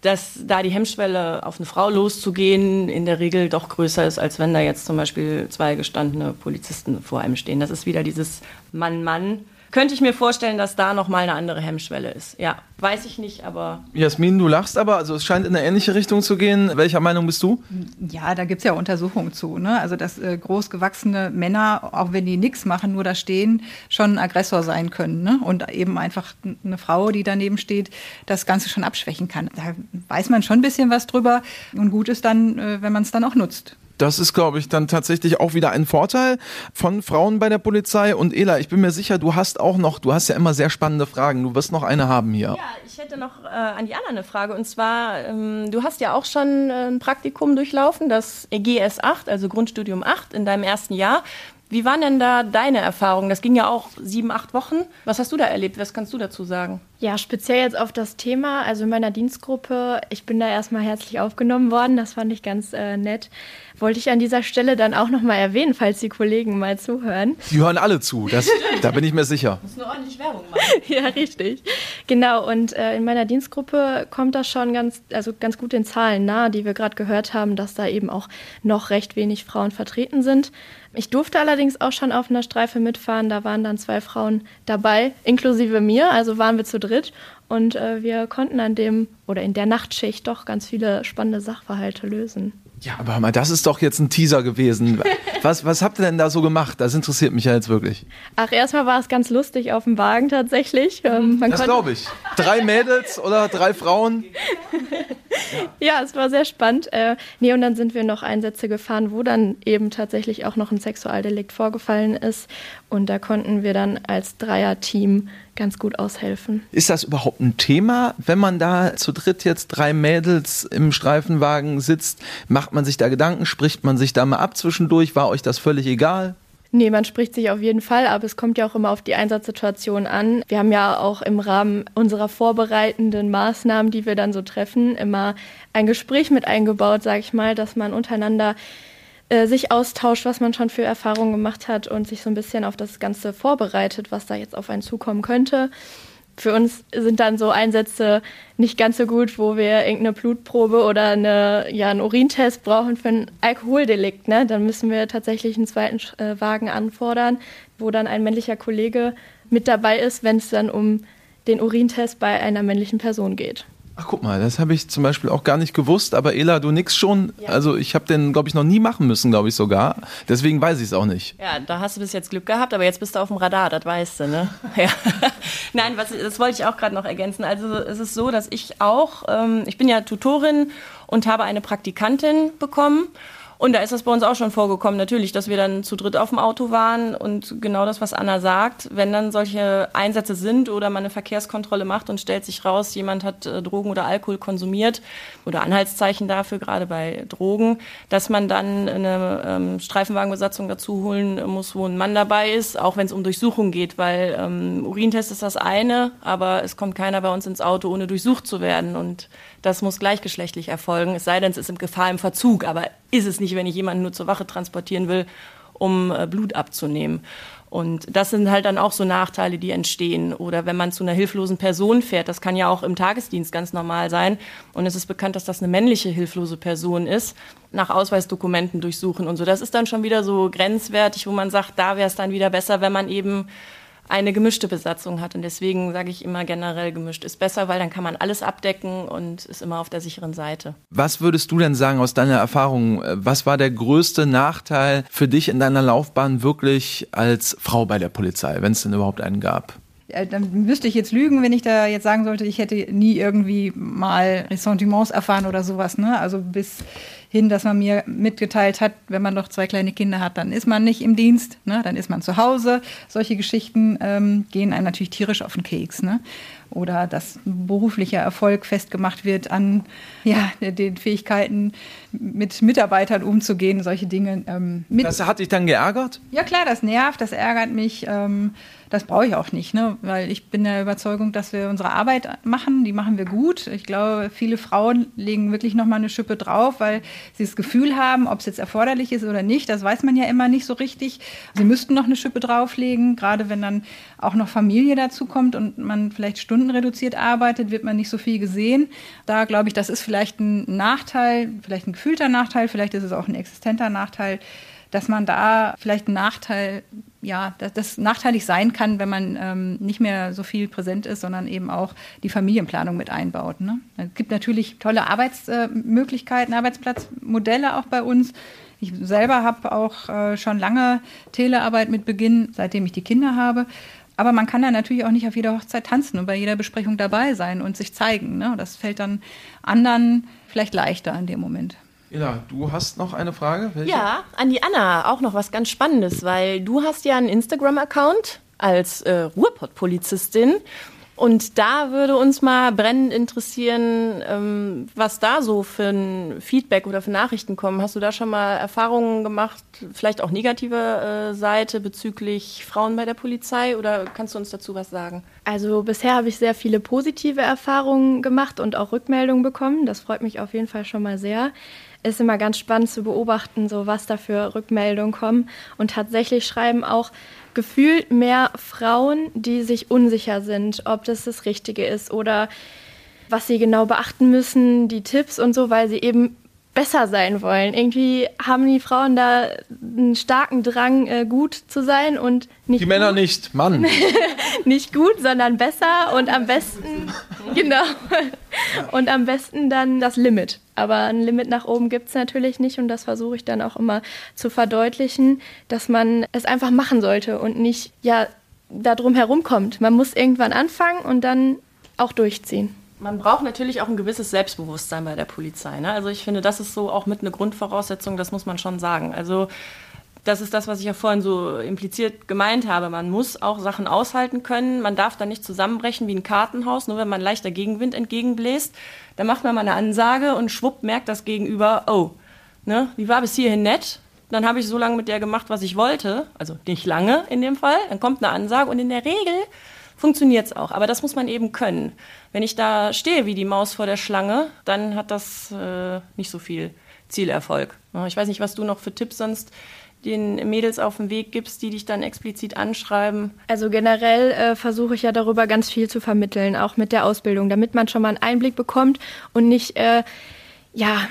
[0.01, 4.39] dass da die Hemmschwelle auf eine Frau loszugehen in der Regel doch größer ist, als
[4.39, 7.61] wenn da jetzt zum Beispiel zwei gestandene Polizisten vor einem stehen.
[7.61, 8.41] Das ist wieder dieses
[8.73, 12.39] Mann-Mann könnte ich mir vorstellen, dass da noch mal eine andere Hemmschwelle ist.
[12.39, 13.85] Ja, weiß ich nicht, aber.
[13.93, 16.73] Jasmin, du lachst aber, also es scheint in eine ähnliche Richtung zu gehen.
[16.75, 17.63] Welcher Meinung bist du?
[18.11, 19.59] Ja, da gibt es ja Untersuchungen zu.
[19.59, 19.81] Ne?
[19.81, 24.19] Also, dass äh, großgewachsene Männer, auch wenn die nichts machen, nur da stehen, schon ein
[24.19, 25.23] Aggressor sein können.
[25.23, 25.41] Ne?
[25.43, 27.91] Und eben einfach eine Frau, die daneben steht,
[28.27, 29.51] das Ganze schon abschwächen kann.
[29.57, 29.75] Da
[30.09, 31.43] weiß man schon ein bisschen was drüber.
[31.75, 33.77] Und gut ist dann, äh, wenn man es dann auch nutzt.
[33.99, 36.39] Das ist, glaube ich, dann tatsächlich auch wieder ein Vorteil
[36.75, 38.15] von Frauen bei der Polizei.
[38.15, 40.71] Und Ela, ich bin mir sicher, du hast auch noch, du hast ja immer sehr
[40.71, 41.43] spannende Fragen.
[41.43, 42.57] Du wirst noch eine haben hier.
[42.57, 44.55] Ja, ich hätte noch äh, an die Anna eine Frage.
[44.55, 49.29] Und zwar, ähm, du hast ja auch schon äh, ein Praktikum durchlaufen, das EGS 8,
[49.29, 51.23] also Grundstudium 8 in deinem ersten Jahr.
[51.69, 53.29] Wie waren denn da deine Erfahrungen?
[53.29, 54.77] Das ging ja auch sieben, acht Wochen.
[55.05, 55.79] Was hast du da erlebt?
[55.79, 56.81] Was kannst du dazu sagen?
[56.99, 61.21] Ja, speziell jetzt auf das Thema, also in meiner Dienstgruppe, ich bin da erstmal herzlich
[61.21, 63.29] aufgenommen worden, das fand ich ganz äh, nett.
[63.79, 67.37] Wollte ich an dieser Stelle dann auch nochmal erwähnen, falls die Kollegen mal zuhören.
[67.51, 68.49] Die hören alle zu, das,
[68.81, 69.59] da bin ich mir sicher.
[69.63, 70.63] Muss nur ordentlich Werbung machen.
[70.89, 71.63] ja, richtig.
[72.07, 76.25] Genau, und äh, in meiner Dienstgruppe kommt das schon ganz, also ganz gut den Zahlen
[76.25, 78.29] nahe, die wir gerade gehört haben, dass da eben auch
[78.63, 80.51] noch recht wenig Frauen vertreten sind.
[80.95, 85.13] Ich durfte allerdings auch schon auf einer Streife mitfahren, da waren dann zwei Frauen dabei,
[85.25, 86.86] inklusive mir, also waren wir zu dritt
[87.49, 92.07] und äh, wir konnten an dem oder in der Nachtschicht doch ganz viele spannende Sachverhalte
[92.07, 92.53] lösen.
[92.81, 95.01] Ja, aber mal, das ist doch jetzt ein Teaser gewesen.
[95.43, 96.81] Was, was habt ihr denn da so gemacht?
[96.81, 98.05] Das interessiert mich ja jetzt wirklich.
[98.35, 101.03] Ach, erstmal war es ganz lustig auf dem Wagen tatsächlich.
[101.05, 102.07] Ähm, das glaube ich.
[102.37, 104.25] Drei Mädels oder drei Frauen?
[105.81, 105.99] ja.
[105.99, 106.93] ja, es war sehr spannend.
[106.93, 110.73] Äh, nee, und dann sind wir noch Einsätze gefahren, wo dann eben tatsächlich auch noch
[110.73, 112.51] ein Sexualdelikt vorgefallen ist.
[112.89, 116.63] Und da konnten wir dann als Dreierteam ganz gut aushelfen.
[116.73, 121.81] Ist das überhaupt ein Thema, wenn man da zu dritt jetzt drei Mädels im Streifenwagen
[121.81, 122.23] sitzt?
[122.49, 123.47] Macht man sich da Gedanken?
[123.47, 125.17] Spricht man sich da mal ab zwischendurch?
[125.17, 126.35] War euch das völlig egal?
[126.73, 129.15] Nee, man spricht sich auf jeden Fall, aber es kommt ja auch immer auf die
[129.15, 130.43] Einsatzsituation an.
[130.49, 135.37] Wir haben ja auch im Rahmen unserer vorbereitenden Maßnahmen, die wir dann so treffen, immer
[135.73, 138.57] ein Gespräch mit eingebaut, sage ich mal, dass man untereinander
[139.29, 142.65] äh, sich austauscht, was man schon für Erfahrungen gemacht hat und sich so ein bisschen
[142.65, 145.71] auf das Ganze vorbereitet, was da jetzt auf einen zukommen könnte.
[146.37, 148.21] Für uns sind dann so Einsätze
[148.59, 153.09] nicht ganz so gut, wo wir irgendeine Blutprobe oder eine, ja, einen Urintest brauchen für
[153.09, 154.29] ein Alkoholdelikt.
[154.29, 154.45] Ne?
[154.47, 157.39] Dann müssen wir tatsächlich einen zweiten äh, Wagen anfordern,
[157.79, 159.15] wo dann ein männlicher Kollege
[159.49, 161.05] mit dabei ist, wenn es dann um
[161.47, 163.65] den Urintest bei einer männlichen Person geht.
[163.99, 166.71] Ach, guck mal, das habe ich zum Beispiel auch gar nicht gewusst, aber Ela, du
[166.71, 167.33] nix schon.
[167.41, 167.49] Ja.
[167.49, 169.97] Also ich habe den, glaube ich, noch nie machen müssen, glaube ich sogar.
[170.29, 171.41] Deswegen weiß ich es auch nicht.
[171.41, 173.71] Ja, da hast du bis jetzt Glück gehabt, aber jetzt bist du auf dem Radar,
[173.71, 174.49] das weißt du, ne?
[174.77, 174.91] Ja.
[175.73, 177.43] Nein, was, das wollte ich auch gerade noch ergänzen.
[177.43, 180.71] Also es ist so, dass ich auch, ähm, ich bin ja Tutorin
[181.07, 183.09] und habe eine Praktikantin bekommen.
[183.59, 186.17] Und da ist das bei uns auch schon vorgekommen, natürlich, dass wir dann zu dritt
[186.17, 190.69] auf dem Auto waren und genau das, was Anna sagt, wenn dann solche Einsätze sind
[190.69, 194.37] oder man eine Verkehrskontrolle macht und stellt sich raus, jemand hat äh, Drogen oder Alkohol
[194.39, 195.01] konsumiert
[195.47, 197.79] oder Anhaltszeichen dafür, gerade bei Drogen,
[198.11, 202.97] dass man dann eine ähm, Streifenwagenbesatzung dazu holen muss, wo ein Mann dabei ist, auch
[202.97, 207.23] wenn es um Durchsuchung geht, weil ähm, Urintest ist das eine, aber es kommt keiner
[207.23, 208.97] bei uns ins Auto, ohne durchsucht zu werden.
[208.97, 209.29] Und
[209.67, 213.27] das muss gleichgeschlechtlich erfolgen, es sei denn, es ist im Gefahr im Verzug, aber ist
[213.27, 215.27] es nicht, wenn ich jemanden nur zur Wache transportieren will,
[215.73, 217.21] um äh, Blut abzunehmen.
[217.69, 220.33] Und das sind halt dann auch so Nachteile, die entstehen.
[220.33, 223.73] Oder wenn man zu einer hilflosen Person fährt, das kann ja auch im Tagesdienst ganz
[223.73, 224.39] normal sein.
[224.73, 227.37] Und es ist bekannt, dass das eine männliche hilflose Person ist,
[227.73, 229.45] nach Ausweisdokumenten durchsuchen und so.
[229.45, 232.51] Das ist dann schon wieder so grenzwertig, wo man sagt, da wäre es dann wieder
[232.51, 233.49] besser, wenn man eben
[234.09, 235.35] eine gemischte Besatzung hat.
[235.35, 239.09] Und deswegen sage ich immer generell gemischt ist besser, weil dann kann man alles abdecken
[239.09, 240.75] und ist immer auf der sicheren Seite.
[240.91, 243.03] Was würdest du denn sagen aus deiner Erfahrung?
[243.13, 248.09] Was war der größte Nachteil für dich in deiner Laufbahn wirklich als Frau bei der
[248.09, 249.75] Polizei, wenn es denn überhaupt einen gab?
[250.31, 253.73] dann müsste ich jetzt lügen, wenn ich da jetzt sagen sollte, ich hätte nie irgendwie
[253.75, 255.99] mal Ressentiments erfahren oder sowas.
[255.99, 256.19] Ne?
[256.19, 256.79] Also bis
[257.29, 260.67] hin, dass man mir mitgeteilt hat, wenn man noch zwei kleine Kinder hat, dann ist
[260.67, 261.81] man nicht im Dienst, ne?
[261.85, 262.83] dann ist man zu Hause.
[263.09, 266.03] Solche Geschichten ähm, gehen einem natürlich tierisch auf den Keks.
[266.03, 266.21] Ne?
[266.71, 269.85] oder dass beruflicher Erfolg festgemacht wird an
[270.25, 271.73] ja, den Fähigkeiten,
[272.13, 274.43] mit Mitarbeitern umzugehen, solche Dinge.
[274.47, 276.21] Ähm, das hat dich dann geärgert?
[276.31, 278.07] Ja klar, das nervt, das ärgert mich.
[278.09, 278.55] Ähm,
[278.91, 279.97] das brauche ich auch nicht, ne?
[280.03, 283.67] weil ich bin der Überzeugung, dass wir unsere Arbeit machen, die machen wir gut.
[283.67, 287.03] Ich glaube, viele Frauen legen wirklich noch mal eine Schippe drauf, weil
[287.35, 290.25] sie das Gefühl haben, ob es jetzt erforderlich ist oder nicht, das weiß man ja
[290.25, 291.21] immer nicht so richtig.
[291.55, 293.83] Sie müssten noch eine Schippe drauflegen, gerade wenn dann
[294.19, 298.39] auch noch Familie dazu kommt und man vielleicht stundenreduziert arbeitet, wird man nicht so viel
[298.39, 298.89] gesehen.
[299.27, 303.13] Da glaube ich, das ist vielleicht ein Nachteil, vielleicht ein gefühlter Nachteil, vielleicht ist es
[303.13, 304.39] auch ein existenter Nachteil
[304.91, 306.83] dass man da vielleicht ein Nachteil,
[307.23, 311.21] ja, dass das nachteilig sein kann, wenn man ähm, nicht mehr so viel präsent ist,
[311.21, 313.61] sondern eben auch die Familienplanung mit einbaut.
[313.61, 313.79] Ne?
[313.97, 318.33] Es gibt natürlich tolle Arbeitsmöglichkeiten, Arbeitsplatzmodelle auch bei uns.
[318.81, 321.01] Ich selber habe auch äh, schon lange
[321.33, 323.67] Telearbeit mit Beginn, seitdem ich die Kinder habe.
[324.17, 326.97] Aber man kann da natürlich auch nicht auf jeder Hochzeit tanzen und bei jeder Besprechung
[326.97, 328.39] dabei sein und sich zeigen.
[328.39, 328.55] Ne?
[328.57, 329.23] Das fällt dann
[329.63, 331.77] anderen vielleicht leichter in dem Moment.
[332.11, 333.73] Ella, du hast noch eine Frage?
[333.75, 333.91] Welche?
[333.91, 338.41] Ja, an die Anna auch noch was ganz Spannendes, weil du hast ja einen Instagram-Account
[338.59, 340.57] als äh, Ruhrpott-Polizistin
[341.17, 347.01] und da würde uns mal brennend interessieren, ähm, was da so für ein Feedback oder
[347.01, 347.81] für Nachrichten kommen.
[347.81, 349.65] Hast du da schon mal Erfahrungen gemacht,
[349.95, 354.75] vielleicht auch negative äh, Seite bezüglich Frauen bei der Polizei oder kannst du uns dazu
[354.75, 355.25] was sagen?
[355.45, 359.87] Also bisher habe ich sehr viele positive Erfahrungen gemacht und auch Rückmeldungen bekommen.
[359.87, 361.53] Das freut mich auf jeden Fall schon mal sehr
[362.03, 365.49] ist immer ganz spannend zu beobachten, so was da für Rückmeldungen kommen.
[365.77, 367.13] Und tatsächlich schreiben auch
[367.55, 372.49] gefühlt mehr Frauen, die sich unsicher sind, ob das das Richtige ist oder
[373.29, 376.37] was sie genau beachten müssen, die Tipps und so, weil sie eben
[376.77, 377.73] besser sein wollen.
[377.73, 379.49] Irgendwie haben die Frauen da
[379.81, 382.83] einen starken Drang, äh, gut zu sein und nicht.
[382.83, 382.89] Die gut.
[382.91, 383.87] Männer nicht, Mann.
[384.67, 387.11] nicht gut, sondern besser und am besten,
[387.55, 387.83] genau.
[388.93, 390.61] Und am besten dann das Limit.
[390.75, 393.77] Aber ein Limit nach oben gibt es natürlich nicht und das versuche ich dann auch
[393.77, 394.03] immer
[394.35, 398.27] zu verdeutlichen, dass man es einfach machen sollte und nicht ja
[398.69, 399.81] darum herumkommt.
[399.81, 401.57] Man muss irgendwann anfangen und dann
[401.97, 402.75] auch durchziehen.
[402.99, 405.81] Man braucht natürlich auch ein gewisses Selbstbewusstsein bei der Polizei.
[405.81, 405.93] Ne?
[405.93, 409.15] Also ich finde, das ist so auch mit eine Grundvoraussetzung, das muss man schon sagen.
[409.15, 409.49] Also
[410.27, 412.89] das ist das, was ich ja vorhin so impliziert gemeint habe.
[412.91, 414.83] Man muss auch Sachen aushalten können.
[414.83, 418.75] Man darf da nicht zusammenbrechen wie ein Kartenhaus, nur wenn man leichter Gegenwind entgegenbläst.
[419.17, 422.11] Dann macht man mal eine Ansage und schwupp merkt das Gegenüber, oh,
[422.65, 424.01] ne, die war bis hierhin nett.
[424.31, 426.27] Dann habe ich so lange mit der gemacht, was ich wollte.
[426.37, 427.79] Also nicht lange in dem Fall.
[427.89, 429.35] Dann kommt eine Ansage und in der Regel
[429.97, 430.71] funktioniert es auch.
[430.71, 431.93] Aber das muss man eben können.
[432.33, 436.31] Wenn ich da stehe wie die Maus vor der Schlange, dann hat das äh, nicht
[436.31, 436.71] so viel
[437.09, 437.77] Zielerfolg.
[438.07, 439.53] Ich weiß nicht, was du noch für Tipps sonst
[440.05, 443.33] den Mädels auf den Weg gibst, die dich dann explizit anschreiben?
[443.49, 447.49] Also generell äh, versuche ich ja darüber ganz viel zu vermitteln, auch mit der Ausbildung,
[447.49, 448.99] damit man schon mal einen Einblick bekommt
[449.33, 450.05] und nicht, äh,
[450.73, 451.09] ja,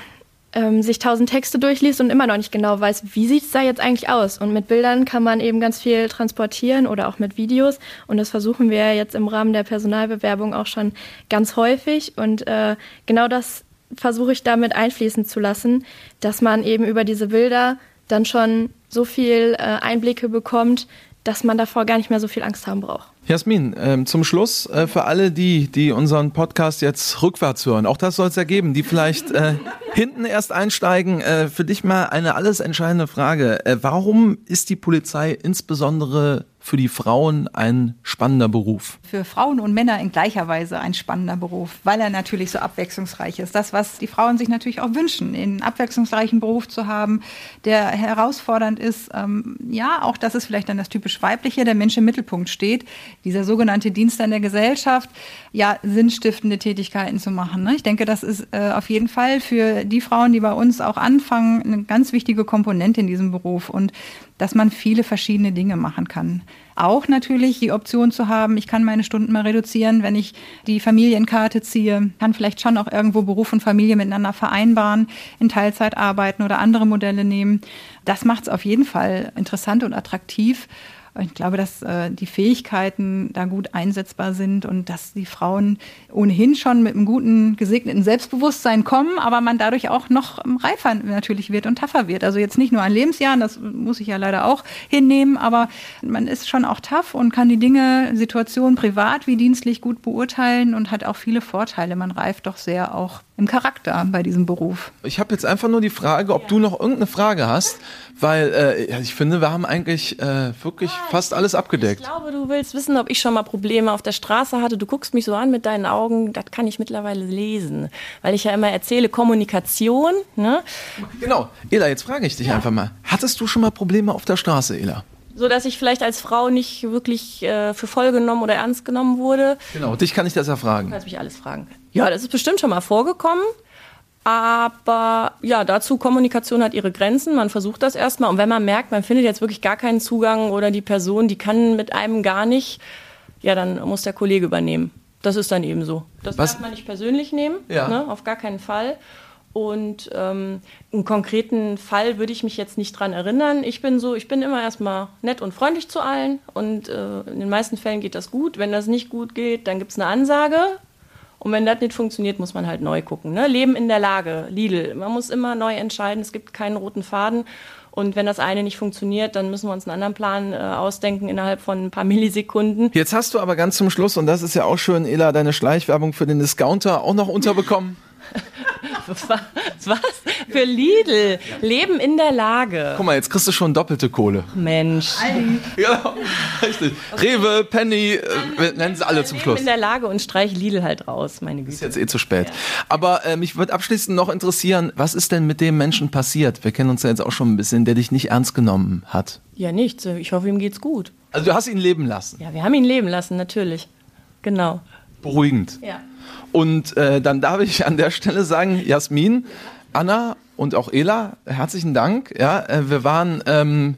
[0.56, 3.60] ähm, sich tausend Texte durchliest und immer noch nicht genau weiß, wie sieht es da
[3.60, 4.38] jetzt eigentlich aus.
[4.38, 7.78] Und mit Bildern kann man eben ganz viel transportieren oder auch mit Videos.
[8.06, 10.92] Und das versuchen wir jetzt im Rahmen der Personalbewerbung auch schon
[11.28, 12.16] ganz häufig.
[12.16, 13.64] Und äh, genau das
[13.94, 15.84] versuche ich damit einfließen zu lassen,
[16.20, 17.76] dass man eben über diese Bilder
[18.08, 20.86] dann schon so viel äh, Einblicke bekommt,
[21.22, 23.08] dass man davor gar nicht mehr so viel Angst haben braucht.
[23.28, 27.96] Jasmin, ähm, zum Schluss äh, für alle die, die unseren Podcast jetzt rückwärts hören, auch
[27.96, 29.54] das soll es ja geben, die vielleicht äh,
[29.94, 33.58] hinten erst einsteigen, äh, für dich mal eine alles entscheidende Frage.
[33.82, 38.98] Warum ist die Polizei insbesondere für die Frauen ein spannender Beruf?
[39.08, 43.38] Für Frauen und Männer in gleicher Weise ein spannender Beruf, weil er natürlich so abwechslungsreich
[43.38, 43.54] ist.
[43.54, 47.22] Das, was die Frauen sich natürlich auch wünschen, einen abwechslungsreichen Beruf zu haben,
[47.64, 49.10] der herausfordernd ist.
[49.14, 52.84] Ähm, ja, auch das ist vielleicht dann das typisch Weibliche, der Mensch im Mittelpunkt steht.
[53.26, 55.10] Dieser sogenannte Dienst an der Gesellschaft,
[55.52, 57.64] ja, sinnstiftende Tätigkeiten zu machen.
[57.64, 57.74] Ne?
[57.74, 60.96] Ich denke, das ist äh, auf jeden Fall für die Frauen, die bei uns auch
[60.96, 63.68] anfangen, eine ganz wichtige Komponente in diesem Beruf.
[63.68, 63.92] Und
[64.38, 66.42] dass man viele verschiedene Dinge machen kann.
[66.74, 70.34] Auch natürlich die Option zu haben, ich kann meine Stunden mal reduzieren, wenn ich
[70.66, 75.08] die Familienkarte ziehe, kann vielleicht schon auch irgendwo Beruf und Familie miteinander vereinbaren,
[75.40, 77.62] in Teilzeit arbeiten oder andere Modelle nehmen.
[78.04, 80.68] Das macht es auf jeden Fall interessant und attraktiv.
[81.20, 85.78] Ich glaube, dass äh, die Fähigkeiten da gut einsetzbar sind und dass die Frauen
[86.12, 91.50] ohnehin schon mit einem guten, gesegneten Selbstbewusstsein kommen, aber man dadurch auch noch reifer natürlich
[91.50, 92.24] wird und tougher wird.
[92.24, 95.68] Also jetzt nicht nur an Lebensjahren, das muss ich ja leider auch hinnehmen, aber
[96.02, 100.74] man ist schon auch tough und kann die Dinge, Situationen privat wie dienstlich gut beurteilen
[100.74, 101.96] und hat auch viele Vorteile.
[101.96, 104.92] Man reift doch sehr auch im Charakter bei diesem Beruf.
[105.02, 106.48] Ich habe jetzt einfach nur die Frage, ob ja.
[106.48, 107.78] du noch irgendeine Frage hast,
[108.18, 112.00] weil äh, ich finde, wir haben eigentlich äh, wirklich fast alles abgedeckt.
[112.00, 114.76] Ich glaube, du willst wissen, ob ich schon mal Probleme auf der Straße hatte.
[114.76, 117.88] Du guckst mich so an mit deinen Augen, das kann ich mittlerweile lesen,
[118.22, 120.12] weil ich ja immer erzähle Kommunikation.
[120.36, 120.62] Ne?
[121.20, 122.56] Genau, Ela, jetzt frage ich dich ja.
[122.56, 125.04] einfach mal: Hattest du schon mal Probleme auf der Straße, Ela?
[125.36, 129.18] so dass ich vielleicht als Frau nicht wirklich äh, für voll genommen oder ernst genommen
[129.18, 129.58] wurde.
[129.74, 130.88] Genau, dich kann ich das ja fragen.
[130.88, 131.68] Du kannst mich alles fragen.
[131.92, 133.44] Ja, das ist bestimmt schon mal vorgekommen.
[134.26, 137.36] Aber ja, dazu Kommunikation hat ihre Grenzen.
[137.36, 138.28] Man versucht das erstmal.
[138.28, 141.38] Und wenn man merkt, man findet jetzt wirklich gar keinen Zugang oder die Person, die
[141.38, 142.80] kann mit einem gar nicht,
[143.40, 144.90] ja, dann muss der Kollege übernehmen.
[145.22, 146.02] Das ist dann eben so.
[146.24, 146.54] Das Was?
[146.54, 147.86] darf man nicht persönlich nehmen, ja.
[147.86, 148.96] ne, auf gar keinen Fall.
[149.52, 150.60] Und ähm,
[150.92, 153.62] einen konkreten Fall würde ich mich jetzt nicht dran erinnern.
[153.62, 157.38] Ich bin so, ich bin immer erstmal nett und freundlich zu allen und äh, in
[157.38, 158.58] den meisten Fällen geht das gut.
[158.58, 160.58] Wenn das nicht gut geht, dann gibt es eine Ansage.
[161.38, 163.32] Und wenn das nicht funktioniert, muss man halt neu gucken.
[163.32, 163.46] Ne?
[163.46, 164.94] Leben in der Lage, Lidl.
[164.94, 167.44] Man muss immer neu entscheiden, es gibt keinen roten Faden.
[167.90, 171.28] Und wenn das eine nicht funktioniert, dann müssen wir uns einen anderen Plan äh, ausdenken
[171.28, 172.90] innerhalb von ein paar Millisekunden.
[172.92, 175.52] Jetzt hast du aber ganz zum Schluss, und das ist ja auch schön, Ela, deine
[175.54, 177.96] Schleichwerbung für den Discounter auch noch unterbekommen.
[179.84, 180.00] Was?
[180.48, 181.38] Für Lidl.
[181.60, 182.94] Leben in der Lage.
[182.96, 184.44] Guck mal, jetzt kriegst du schon doppelte Kohle.
[184.54, 185.14] Mensch.
[185.76, 186.14] Ja,
[186.62, 186.92] richtig.
[187.12, 187.34] Okay.
[187.36, 189.58] Rewe, Penny, äh, nennen sie alle zum Schluss.
[189.58, 191.74] Leben in der Lage und streich Lidl halt raus, meine Güte.
[191.74, 192.48] Ist jetzt eh zu spät.
[192.48, 192.54] Ja.
[192.88, 196.64] Aber äh, mich würde abschließend noch interessieren, was ist denn mit dem Menschen passiert?
[196.64, 199.40] Wir kennen uns ja jetzt auch schon ein bisschen, der dich nicht ernst genommen hat.
[199.54, 200.04] Ja, nichts.
[200.04, 201.12] Ich hoffe, ihm geht's gut.
[201.32, 202.40] Also du hast ihn leben lassen?
[202.40, 203.88] Ja, wir haben ihn leben lassen, natürlich.
[204.42, 204.80] Genau.
[205.22, 205.78] Beruhigend.
[205.82, 206.00] Ja.
[206.56, 209.44] Und äh, dann darf ich an der Stelle sagen, Jasmin,
[209.92, 212.32] Anna und auch Ela, herzlichen Dank.
[212.38, 213.96] Ja, äh, wir waren ähm,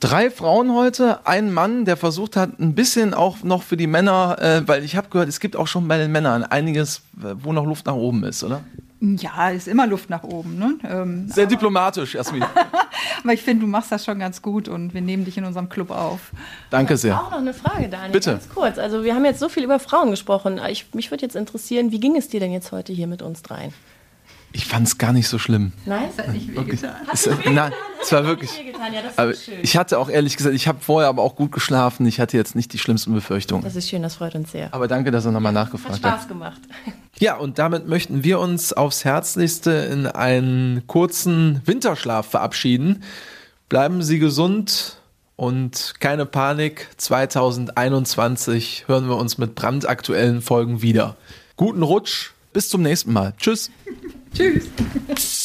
[0.00, 4.38] drei Frauen heute, ein Mann, der versucht hat, ein bisschen auch noch für die Männer,
[4.40, 7.66] äh, weil ich habe gehört, es gibt auch schon bei den Männern einiges, wo noch
[7.66, 8.62] Luft nach oben ist, oder?
[9.04, 10.58] Ja, ist immer Luft nach oben.
[10.58, 10.78] Ne?
[10.88, 12.42] Ähm, Sehr diplomatisch, Jasmin.
[13.22, 15.68] aber ich finde, du machst das schon ganz gut und wir nehmen dich in unserem
[15.68, 16.32] Club auf.
[16.70, 17.20] Danke sehr.
[17.20, 18.12] Auch noch eine Frage, Daniel.
[18.12, 18.30] Bitte.
[18.32, 18.78] Ganz kurz.
[18.78, 20.58] Also wir haben jetzt so viel über Frauen gesprochen.
[20.70, 23.42] Ich, mich würde jetzt interessieren, wie ging es dir denn jetzt heute hier mit uns
[23.42, 23.74] dreien?
[24.56, 25.72] Ich fand es gar nicht so schlimm.
[25.84, 26.94] Nein, es hat nicht wehgetan.
[27.12, 28.56] Es, nein, es war wirklich.
[28.56, 32.06] Ja, aber ich hatte auch ehrlich gesagt, ich habe vorher aber auch gut geschlafen.
[32.06, 33.64] Ich hatte jetzt nicht die schlimmsten Befürchtungen.
[33.64, 34.72] Das ist schön, das freut uns sehr.
[34.72, 36.04] Aber danke, dass er nochmal nachgefragt hat.
[36.04, 36.60] Hat Spaß gemacht.
[37.20, 43.04] Ja, und damit möchten wir uns aufs Herzlichste in einen kurzen Winterschlaf verabschieden.
[43.68, 44.98] Bleiben Sie gesund
[45.36, 46.88] und keine Panik.
[46.96, 51.14] 2021 hören wir uns mit brandaktuellen Folgen wieder.
[51.54, 52.32] Guten Rutsch.
[52.52, 53.32] Bis zum nächsten Mal.
[53.38, 53.70] Tschüss.
[54.34, 54.68] Tschüss.